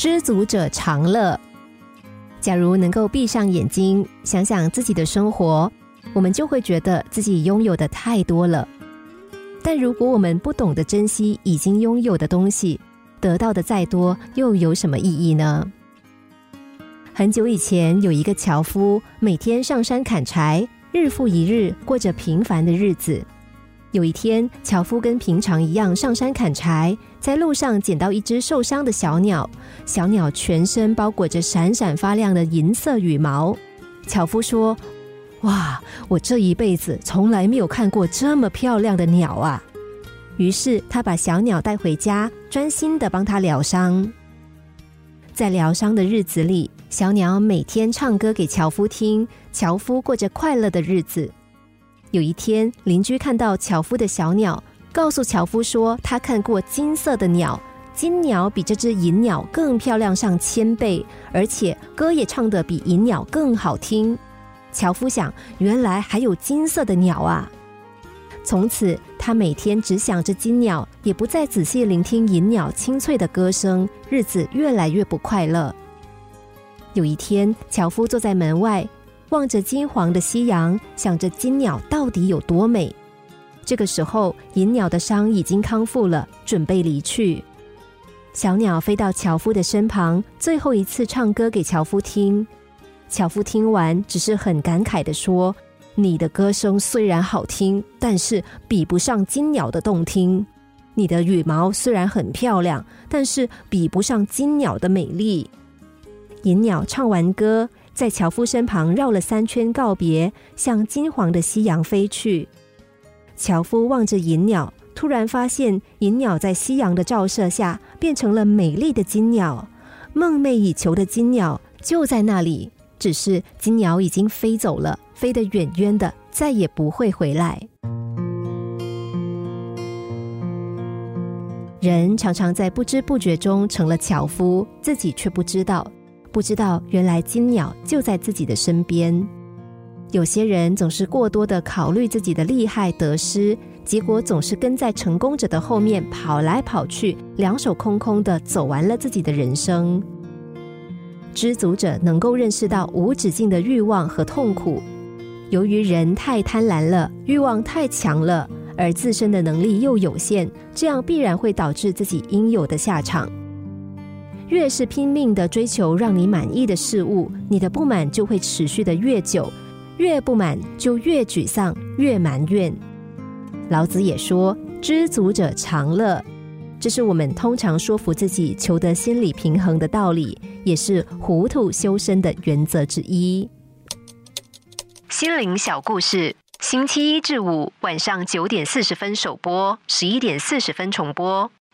[0.00, 1.38] 知足者常乐。
[2.40, 5.70] 假如能够闭上眼睛，想想自己的生活，
[6.14, 8.66] 我们就会觉得自己拥有的太多了。
[9.62, 12.80] 但如果我们不懂得珍惜已经拥有的东西，
[13.20, 15.70] 得到的再多又有什么意义呢？
[17.12, 23.22] 很久以前，有一个樵夫，每天上山砍柴，日复一日过着平凡的日子。
[23.92, 29.48] 有一天，樵夫跟平常一样上山砍柴，在路上捡到一只受伤的小鸟。
[29.84, 33.56] 小鸟全身包裹着闪闪发亮的银色羽毛。
[34.06, 34.76] 樵夫说
[35.42, 39.60] ：“哇，我这一辈子从来没有看过这么漂亮的鸟啊！”
[40.38, 44.10] 于是他把小鸟带回家，专心的帮它疗伤。
[45.34, 51.28] 在疗伤的日子里，小鸟每天唱歌给樵夫听，樵夫过着快乐的日子。
[52.12, 54.60] 有一天，邻居看到樵夫的小鸟，
[54.92, 57.60] 告诉樵夫说：“他看过金色的鸟，
[57.94, 64.18] 金鸟比这只银鸟更漂亮上千倍，而且歌也唱得比银鸟更好听。”
[64.72, 67.48] 樵夫想，原来还有金色的鸟啊！
[68.42, 75.72] 从此，他每天只想着金鸟，也不再仔细聆听银鸟清脆的歌声，日子越来越不快乐。
[76.94, 78.88] 有一天，樵夫坐在门外。
[79.30, 82.94] 望着金黄的夕阳，想着金鸟到底有多美。
[83.64, 87.42] 这个时候，银鸟的伤已经康复了，准备离去。
[88.32, 92.44] 小鸟飞到樵夫的身旁，最后一次唱歌给樵夫听。
[93.08, 95.54] 樵夫听完，只是很感慨的说
[95.94, 100.44] ：“你的歌声虽然好听，但是比不上金鸟的动听。
[100.94, 105.48] 你的羽毛虽然很漂亮，但是比不上金鸟的美丽。”
[106.42, 107.68] 银鸟唱完歌。
[108.00, 112.48] 在樵夫身旁绕了三圈告别，向金黄的夕阳飞去。
[113.36, 119.68] 樵夫望着银鸟，突然发现银鸟在夕阳的照射下变成了美丽的金鸟。
[120.14, 127.60] 梦寐以求的金鸟就在那里，只是金鸟已经飞走了，飞得远远的，再也不会回来。
[131.82, 135.86] 人常常在不知不觉中成了樵夫，自己却不知道。
[136.32, 139.26] 不知道，原来金鸟就在自己的身边。
[140.12, 150.02] 有些人总是过多的考虑自己的利害得失，结果总是跟在成功者的后面跑来跑去，两手空空的走完了自己的人生。
[151.32, 154.82] 知足者能够认识到无止境的欲望和痛苦。
[155.50, 163.30] 由于人太贪婪了，欲望太强了，而自身的能力又有限，这样必然会导致自己应有的下场。
[164.50, 169.44] 越是拼命的追求让你满意的事物，你的不满就会持续的越久；
[169.96, 172.74] 越不满就越沮丧、越埋怨。
[173.68, 176.20] 老子也说：“知足者常乐。”
[176.80, 183.48] 这是我们通常说服自己求得心理平衡的道理，也是糊涂修身的原则之一。
[185.08, 191.52] 心灵小故事，星期一至五晚上九点四十分首播，十一点四十分重播。